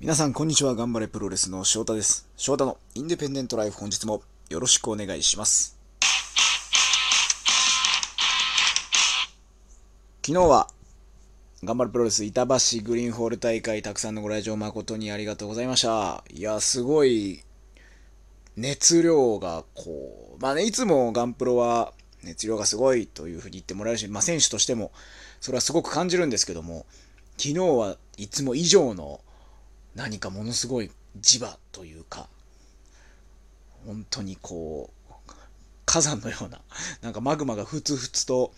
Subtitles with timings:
[0.00, 0.76] 皆さん、こんにちは。
[0.76, 2.28] 頑張れプロレスの翔太です。
[2.36, 5.76] 翔太のインディペンデントライフ、本日もよろしくお願いします。
[10.24, 10.68] 昨日は、
[11.64, 16.22] 頑張れプロレス板橋グリーンホール大会、たくさんのご来場誠にありがとうございました。
[16.32, 17.42] いや、すごい、
[18.56, 21.92] 熱量がこう、まあね、いつもガンプロは
[22.22, 24.92] 熱量がすごいというふうに言ってもらえるし、まあ選手としても、
[25.40, 26.86] それはすごく感じるんですけども、
[27.36, 29.22] 昨日はいつも以上の
[29.98, 32.28] 何かものすごい磁場というか、
[33.84, 35.12] 本当にこう、
[35.86, 36.60] 火山のような、
[37.02, 38.54] なんかマグマがふつふつと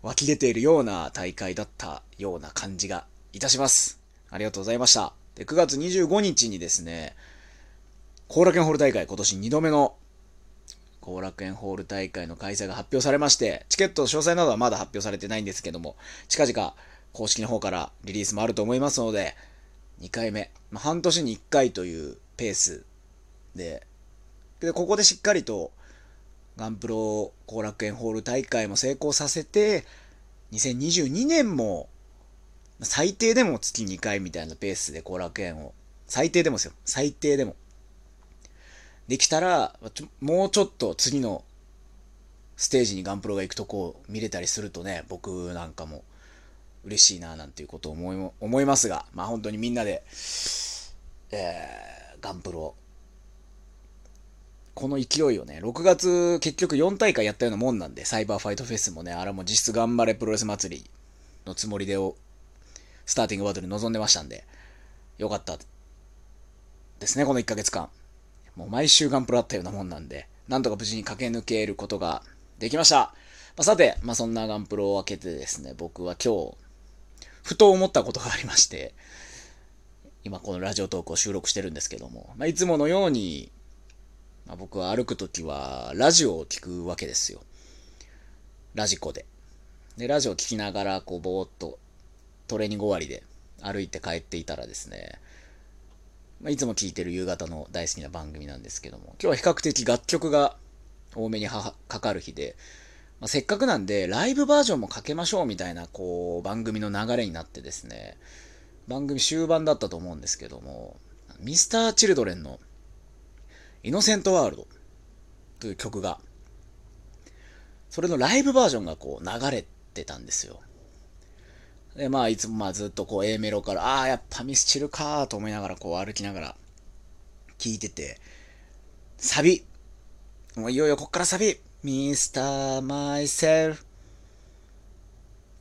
[0.00, 3.98] 湧き出ているような大会だったような感じがいたします。
[4.30, 5.12] ありがとうございました。
[5.34, 7.14] で、9月25日にですね、
[8.26, 9.96] 後楽園ホール大会、今年2度目の
[11.02, 15.94] 後楽園ホール大会の開催が発表されまして、チケット詳細などはまだ発表されてないんですけども、
[16.28, 16.74] 近々
[17.12, 19.36] 公式の方からリリースもあると思いますので、
[20.02, 22.84] 2回目、まあ、半年に1回というペース
[23.54, 23.86] で、
[24.60, 25.70] で、ここでしっかりと
[26.56, 29.84] ガンプロ後楽園ホール大会も成功させて、
[30.52, 31.88] 2022年も
[32.80, 35.72] 最低でも月2回みたいなペースで後楽園を、
[36.06, 37.54] 最低でもですよ、最低でも。
[39.08, 39.78] できたら、
[40.20, 41.44] もうちょっと次の
[42.56, 46.02] ステージにガンプロが行くとこを見れたりするとね、僕なんかも
[46.84, 50.02] 嬉しいななんていうことを思い思いますが、まあ本当にみんなで、
[51.30, 52.74] えー、ガンプロ、
[54.74, 60.90] この勢いをね、6月結局4大会やったようなもんなんで、サイバーファイトフェスもね、あれも実質頑張れプロレス祭り
[61.46, 62.16] のつもりでを、
[63.04, 64.44] スターティングバトルに臨んでましたんで、
[65.18, 65.58] よかった
[66.98, 67.88] ですね、この1ヶ月間。
[68.56, 72.22] もう毎週ガンプロあったようなもんなんで、なんとか無事に駆け抜けることが
[72.58, 72.96] できました。
[72.96, 73.14] ま
[73.58, 76.56] あ、さて、まあ、そんなガンプロを開けてですね、僕は今日、
[77.42, 78.94] ふと思ったことがありまして、
[80.24, 83.50] 今このラジオトークを収録してるんですけども、まあ、いつものように、
[84.46, 87.42] まあ、僕は歩くときはラジオを聞くわけですよ。
[88.74, 89.26] ラジコで。
[89.96, 91.78] で、ラジオを聞きながら、こう、ぼーっと
[92.46, 93.22] トレーニング終わりで
[93.60, 95.18] 歩いて帰っていたらですね、
[96.40, 100.56] まあ、いつも聴いてる夕方の大好きな番組なんですけども、今日は比較的楽曲が
[101.14, 102.56] 多めにかかる日で、
[103.22, 108.18] まあ、せっかくなんで、ライブバージョンもかけましょうみたいな、こう、番組の流れになってですね、
[108.88, 110.96] 番組終盤だったと思うんですけども、
[111.38, 112.58] ミスター・チルドレンの
[113.84, 114.66] イノセント・ワールド
[115.60, 116.18] という曲が、
[117.90, 120.60] それのライブバージョンがこう流れてたんですよ。
[121.94, 126.56] で、まあ、いつもまあずっとこう A メロから、ああ、やっぱミスチルかーと思いながらこう歩きながら
[127.56, 128.18] 聴いてて、
[129.16, 129.64] サビ、
[130.56, 133.76] もういよいよこっからサビ、ミスター・マイセル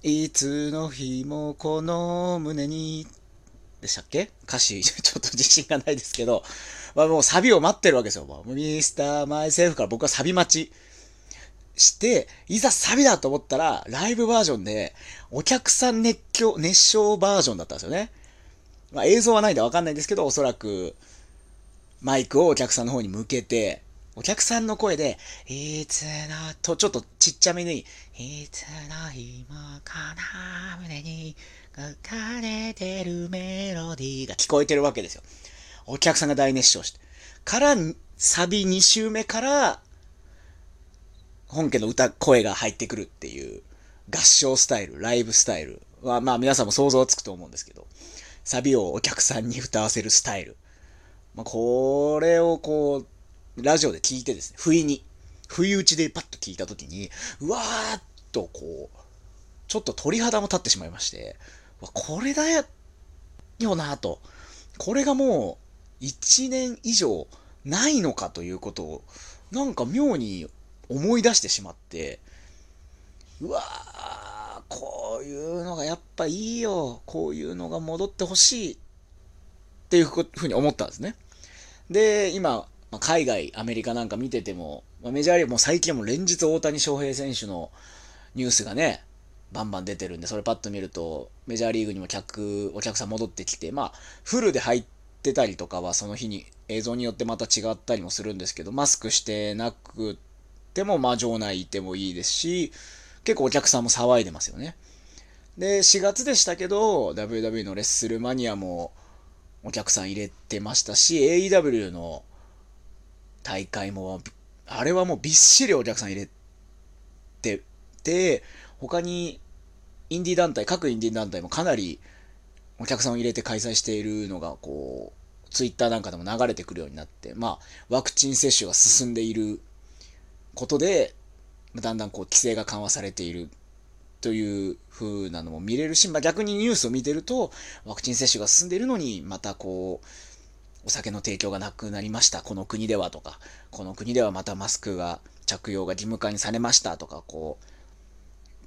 [0.04, 3.08] いつの日もこの胸に、
[3.82, 4.30] でしたっけ？
[4.44, 6.44] 歌詞、 ちょっと自信がないですけど、
[6.94, 8.26] まあ、もうサビを待ってるわけですよ。
[8.26, 10.72] もうミスター・マイセルフから僕はサビ待ち。
[11.76, 14.94] して、いざサビだと思ったら、ライブバージョンで、
[15.32, 18.12] お客さん熱狂、熱唱バージョンだったんですよね。
[18.92, 20.96] まあ、映像はないんでわかんないんですけど、おそらく、
[22.02, 23.82] マイクをお客さんの方に向けて、
[24.16, 25.18] お客さんの声で、
[25.48, 27.86] いつのと、ちょっとちっちゃめに、
[28.18, 29.56] いつの日も
[29.86, 29.94] こ
[30.76, 31.36] の胸に
[31.74, 35.24] 書かれてるメロディーが聞こえてるわけですよ。
[35.86, 37.00] お客さんが大熱唱して。
[37.46, 37.76] から、
[38.18, 39.82] サビ2周目から、
[41.48, 43.62] 本家の歌、声が入ってくるっていう
[44.14, 47.88] 合唱スタイル、ライブスタイルは、まあ皆さんも想像つくと思うんですけど、
[48.44, 50.58] サビをお客さんに歌わせるスタイル。
[51.34, 53.08] まあ、これをこう、
[53.58, 55.04] ラジオで聞いてですね、不意に、
[55.48, 57.10] 不意打ちでパッと聞いたときに、
[57.42, 58.02] うわーっ
[58.32, 58.98] とこう、
[59.68, 61.36] ちょっと鳥肌も立ってしまいまして、
[61.82, 62.44] これだ
[63.60, 64.22] よなと。
[64.78, 65.58] これがも
[66.02, 67.28] う、1年以上
[67.66, 69.04] ないのかということを、
[69.52, 70.48] なんか妙に
[70.88, 72.20] 思い出してしまって、
[73.42, 77.02] うわー、こういうのがやっぱいいよ。
[77.06, 78.74] こういうのが戻ってほしい。
[78.74, 78.78] っ
[79.90, 81.16] ていうふうに思ったんですね。
[81.90, 87.72] で、今、ま海外、アメリカなんか見ててもま、メジャーリーグも最近はも連日大谷翔平選手の
[88.36, 89.04] ニュースがね、
[89.52, 93.94] バンバン出てるんで、それパッと見ると、メジャーリーグにも客、お客さん戻ってきて、まあ、
[94.24, 94.84] フルで入っ
[95.24, 100.18] てたりとかは、その日に映像によってまた違ったりもするんですけど、マスクしてなく
[100.74, 102.72] ても、まあ、場内いてもいいですし、
[103.24, 104.76] 結構お客さんも騒いでますよね。
[105.58, 108.92] で、4月でしたけど、WW のレッスルマニアも
[109.64, 112.24] お客さん入れてましたし、AEW の
[113.44, 114.22] 大会も、
[114.68, 116.30] あれはもうびっしりお客さん入れ
[117.42, 117.62] て
[118.04, 118.44] て、
[118.80, 119.40] 他に
[120.10, 122.00] インディー団体、各インディー団体もかなり
[122.80, 129.60] お客さんを入れて開催しているのが、こう、ツイッターなんかでも流れてくるようになって、まあ、ワクチン接種が進んでいる
[130.56, 131.14] ことで、
[131.76, 133.50] だんだんこう規制が緩和されている
[134.22, 137.52] という風なのも見れるし、まあ、逆にニュースを見てると、
[137.86, 140.08] ワクチン接種が進んでいるのに、またこう、
[140.84, 143.40] お酒の提供がなくなりました、この国ではとか、
[143.70, 147.66] この国ではまたマスクが、着用が義務化にされましたとか、こう、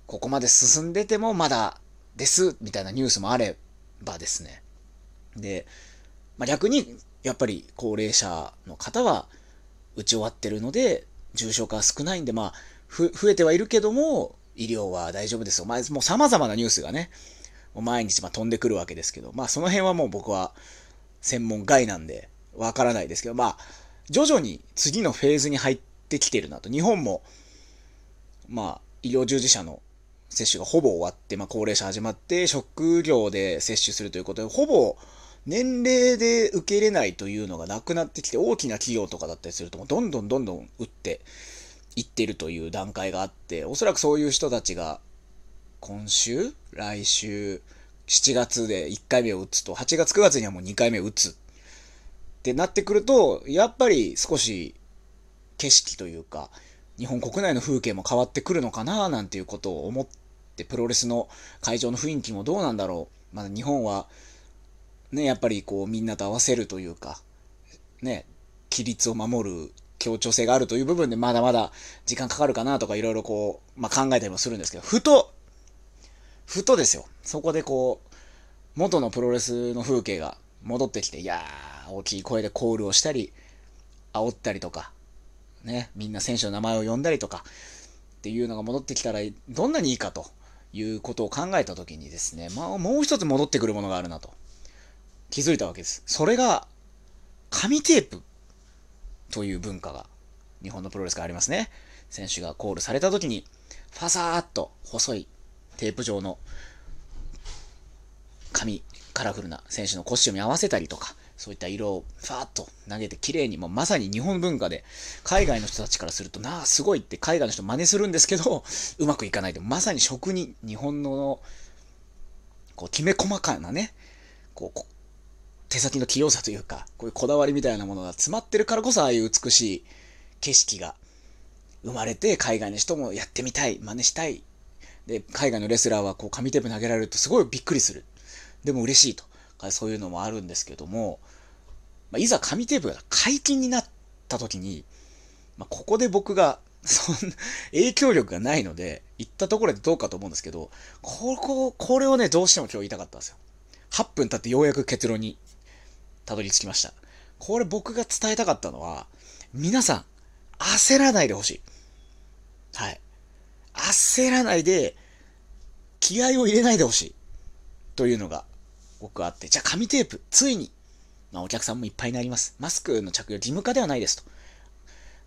[0.06, 1.80] ここまで進んでてもまだ
[2.16, 3.56] です、みたいなニュースもあれ
[4.02, 4.62] ばですね。
[5.36, 5.66] で、
[6.36, 9.26] まあ、逆に、やっぱり高齢者の方は
[9.96, 12.54] 打ち終わってるので、重症化は少ないんで、まあ、
[12.90, 15.64] 増えてはいるけども、医療は大丈夫ですよ。
[15.64, 17.10] まあ、もう様々なニュースがね、
[17.74, 20.52] 毎日ま飛んでくるわけですけど、まあその辺はもう僕は
[21.24, 23.58] 専門外なんでわからないですけど、まあ
[24.10, 25.78] 徐々に次のフェーズに入っ
[26.10, 26.68] てきてるなと。
[26.68, 27.22] 日本も、
[28.46, 29.80] まあ医療従事者の
[30.28, 34.98] 接種がほぼ終わって、まあ高齢者始まって、職業で接種するということで、ほぼ
[35.46, 41.22] 年齢で受け入れないというのがなくなってきて、大きな企業とかだったりすると、どんどんどんどん打って
[41.96, 45.00] いってるという段階があって、おそらくそういう人たちが、
[45.80, 47.62] 今週来週、
[48.06, 51.34] 7月で1回目を打つと、8月9月にはもう2回目を打つっ
[52.42, 54.74] てなってくると、やっぱり少し
[55.56, 56.50] 景色というか、
[56.98, 60.06] 日本国内の風景も変わってくるのかななんていうことを思っ
[60.56, 61.28] て、プロレスの
[61.60, 63.36] 会場の雰囲気もどうなんだろう。
[63.36, 64.06] まだ日本は、
[65.10, 67.20] ね、やっぱりこうみんなと合わせるというか、
[68.02, 68.26] ね、
[68.70, 71.72] 規律を守る協調性があるという部分でまだまだ
[72.04, 75.32] 時間かかるかなとかいろいろこう、まあ、考えたりもするんですけど、ふと、
[76.46, 77.06] ふとですよ。
[77.22, 78.14] そこでこう、
[78.76, 83.32] 元のプロレスの風景が戻ってきて、いやー、大きい声でコールをしたり、
[84.12, 84.92] 煽ったりとか、
[85.64, 87.44] ね、みんな選手の名前を呼んだりとか、
[88.18, 90.26] っていうのが戻ってきたら、どんなにいいかと
[90.72, 94.32] いうことを考えたときにですね、まあ、もう一つ戻ってくるものがあるなと、
[95.30, 96.02] 気づいたわけです。
[96.06, 96.66] それが、
[97.50, 98.22] 紙テープ
[99.30, 100.06] という文化が
[100.62, 101.70] 日本のプロレスからありますね。
[102.10, 103.44] 選手がコールされた時に、
[103.92, 105.28] ファサーっと細い
[105.76, 106.38] テープ状の
[108.52, 108.82] 紙、
[109.12, 114.84] カラフルな選手のコスチュームに合わせたりとか、そういった色をファーッと投げて綺麗に、もうまさに日本文化で、
[115.24, 118.64] 海外の人たちからすると、なあ、すごいって海外の人真似するんですけど、
[118.98, 121.40] うまくいかないで、まさに職人、日本の、
[122.76, 123.92] こう、きめ細かなね、
[124.54, 124.80] こう、
[125.68, 129.84] 手先の器用さというか、こういうこだわりみたいなものが詰まってるからこそ、ああいう美しい
[130.40, 130.94] 景色が
[131.82, 134.44] 生まれて、海外の人もやってみたい、真似したい。
[135.06, 138.04] で、海外のレスラーはこう紙テープ投げられるとすごいびっくりする。
[138.64, 139.34] でも嬉しいとか。
[139.70, 141.20] そういうのもあるんですけども、
[142.10, 143.84] まあ、いざ紙テープが解禁になっ
[144.28, 144.84] た時に、
[145.56, 147.34] まあ、ここで僕が、 そんな
[147.70, 150.70] 影響力がないので、言ったところでどうかと思うんですけど、
[151.00, 153.36] ここ、これをね、どうしても今日言いたかったんですよ。
[153.90, 155.38] 8分経ってようやく結論に
[156.26, 156.92] たどり着きました。
[157.38, 159.06] これ僕が伝えたかったのは、
[159.54, 160.04] 皆さん、
[160.58, 161.60] 焦らないでほしい。
[162.74, 163.00] はい。
[163.84, 164.96] 焦らないで、
[166.00, 167.14] 気合を入れないでほしい。
[167.96, 168.44] というのが、
[169.00, 169.48] 僕はあって。
[169.48, 170.72] じゃあ、紙テープ、ついに、
[171.32, 172.56] まあ、お客さんもいっぱいになります。
[172.58, 174.24] マスクの着用義務化ではないですと。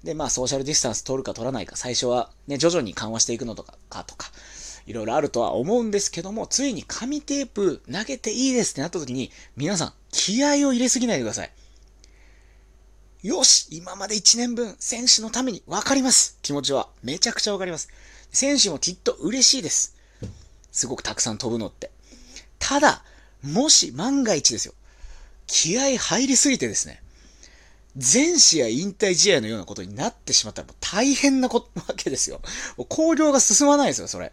[0.04, 4.31] で、まあ、ソーシャルディスタンス取るか取らないか、最初はね、徐々に緩和していくのとか、かとか、
[4.86, 11.52] いろいろあるとは思うんですけども、ついに紙テープ投げていいですってなった時に、皆さん、気合を入れすぎないでください。
[13.23, 16.90] よし今まで1年分、選手のために分かります気持ちは。
[17.04, 17.90] めちゃくちゃ分かります。
[18.31, 19.96] 選手もきっと嬉しいです。
[20.72, 21.92] すごくたくさん飛ぶのって。
[22.60, 23.04] ただ、
[23.44, 24.74] もし万が一ですよ。
[25.48, 27.02] 気合入りすぎてですね。
[27.96, 32.42] 全試合引退試合のようなことになってしまったらもう大変なこわけですよ。
[32.90, 34.31] 工業が進まないですよ、それ。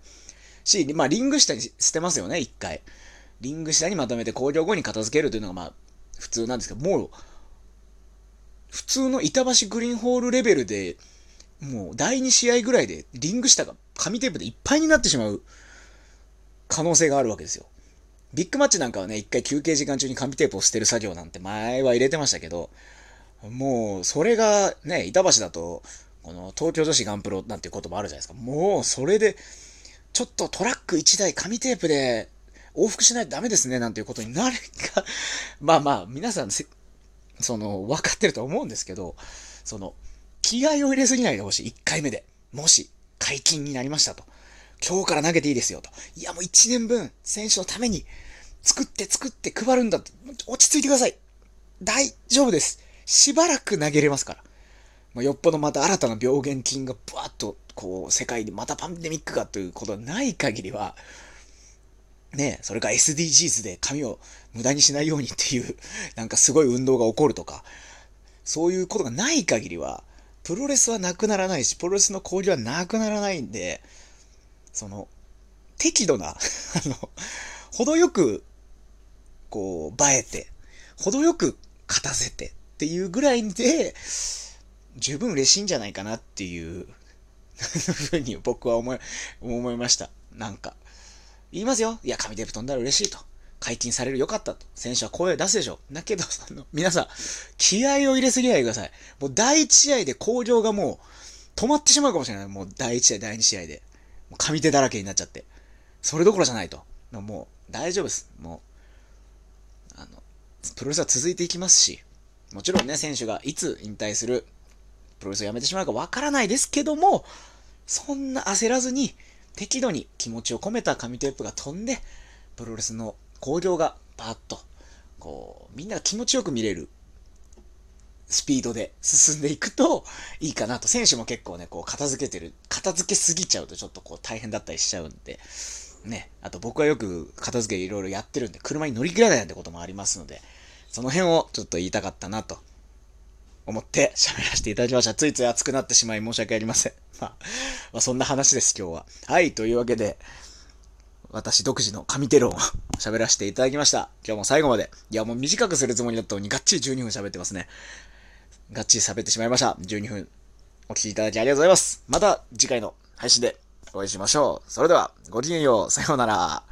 [0.64, 2.82] し、まあ、リング下に捨てますよね、一回。
[3.40, 5.72] リング下にまとめて工業後に片付けるというのが、まあ、
[6.18, 7.10] 普通なんですけど、もう、
[8.68, 10.96] 普通の板橋グリーンホールレベルで、
[11.60, 15.42] もう第2試合ぐらいでリング下が紙テープでいっぱいになってしまう
[16.68, 17.66] 可能性があるわけですよ。
[18.34, 22.70] ビッグマッチなんかはね、一回休憩時間中に紙テープを捨てる作業なんて前は入れてましたけど、
[23.42, 25.82] もう、それがね、板橋だと、
[26.22, 28.34] この東京女子ガンプロなんていう言葉あるじゃないですか。
[28.34, 29.36] もう、それで、
[30.12, 32.28] ちょっとトラック1台紙テープで
[32.74, 34.56] 往復しないとダメですね、なんていうことになる
[34.94, 35.04] か
[35.60, 39.14] まあまあ、皆さん、その、分かってると思うんですけど、
[39.64, 39.94] その、
[40.42, 41.68] 気合を入れすぎないでほしい。
[41.68, 42.24] 1回目で。
[42.52, 42.90] もし、
[43.24, 44.22] 解禁になりましたと。
[44.86, 45.88] 今日から投げていいですよと。
[46.14, 48.04] いや、もう1年分、選手のために、
[48.60, 50.12] 作って作って配るんだって。
[50.46, 51.16] 落ち着いてください。
[51.82, 52.80] 大丈夫です。
[53.06, 54.44] しばらく投げれますから。
[55.14, 60.94] まあ、よっぽどまた新たな病原菌がブワッとこう、世界でまたパンデミックがということがない限りは、
[62.34, 64.18] ね、それか SDGs で髪を
[64.52, 65.76] 無駄にしないようにっていう、
[66.14, 67.64] なんかすごい運動が起こるとか、
[68.44, 70.03] そういうことがない限りは、
[70.44, 73.82] プロレスはなくならないし、プロレスの交流はなくならないんで、
[74.72, 75.08] その、
[75.78, 76.36] 適度な、 あ
[76.88, 77.10] の、
[77.72, 78.44] 程よく、
[79.48, 80.48] こう、映えて、
[80.96, 81.58] 程よく
[81.88, 83.94] 勝たせてっていうぐらいで、
[84.96, 86.86] 十分嬉しいんじゃないかなっていう
[87.56, 88.98] ふうに僕は思い、
[89.40, 90.10] 思いました。
[90.32, 90.76] なんか。
[91.52, 91.98] 言いますよ。
[92.02, 93.18] いや、紙テープ飛んだら嬉しいと。
[93.64, 94.66] 解禁されるよかったと。
[94.74, 95.78] 選手は声を出すでしょ。
[95.90, 97.06] だけど、あの、皆さん、
[97.56, 98.90] 気合を入れすぎないでください。
[99.18, 101.00] もう第1試合で工場がも
[101.56, 102.48] う止まってしまうかもしれない。
[102.48, 103.82] もう第1試合、第2試合で。
[104.28, 105.46] もう紙手だらけになっちゃって。
[106.02, 106.82] それどころじゃないと。
[107.10, 108.30] もう大丈夫です。
[108.38, 108.60] も
[109.96, 110.22] う、あの、
[110.76, 112.02] プロレスは続いていきますし、
[112.52, 114.44] もちろんね、選手がいつ引退する、
[115.20, 117.24] プロレスをやめてしまうかわからないですけども、
[117.86, 119.14] そんな焦らずに、
[119.56, 121.98] 適度に気持ちを込めた紙テープが飛んで、
[122.56, 124.58] プロレスの興行がパッと、
[125.18, 126.88] こう、みんなが気持ちよく見れる
[128.26, 130.02] スピードで進んでいくと
[130.40, 130.88] いいかなと。
[130.88, 135.38] 選手も結構ね、こう片付けてる、片付けすぎちゃうとちょっとこう大変だったりしちゃうんで、
[136.04, 136.30] ね。
[136.40, 140.40] あと僕はよく片付けいろいろやってるんで、車に乗り切らないなんてこともありますので、
[140.88, 142.56] その辺をちょっと言いたかったなと
[143.66, 145.12] 思って喋らせていただきました。
[145.12, 146.92] ついつい熱くなってしまい申し訳ありません。
[147.20, 147.36] まあ、
[147.92, 149.06] まあ、そんな話です、今日は。
[149.26, 150.16] はい、というわけで、
[151.34, 152.52] 私独自の神テロを
[152.98, 154.08] 喋らせていただきました。
[154.24, 154.88] 今日も最後まで。
[155.10, 157.68] いや、もう短くするつもりだったのに、がっちり12分喋ってますね。
[158.72, 159.76] がっちり喋ってしまいました。
[159.80, 160.28] 12分
[160.88, 162.04] お聴きいただきありがとうございます。
[162.06, 163.56] また次回の配信で
[163.92, 164.70] お会いしましょう。
[164.70, 165.90] それでは、ごきげんよう。
[165.90, 166.62] さようなら。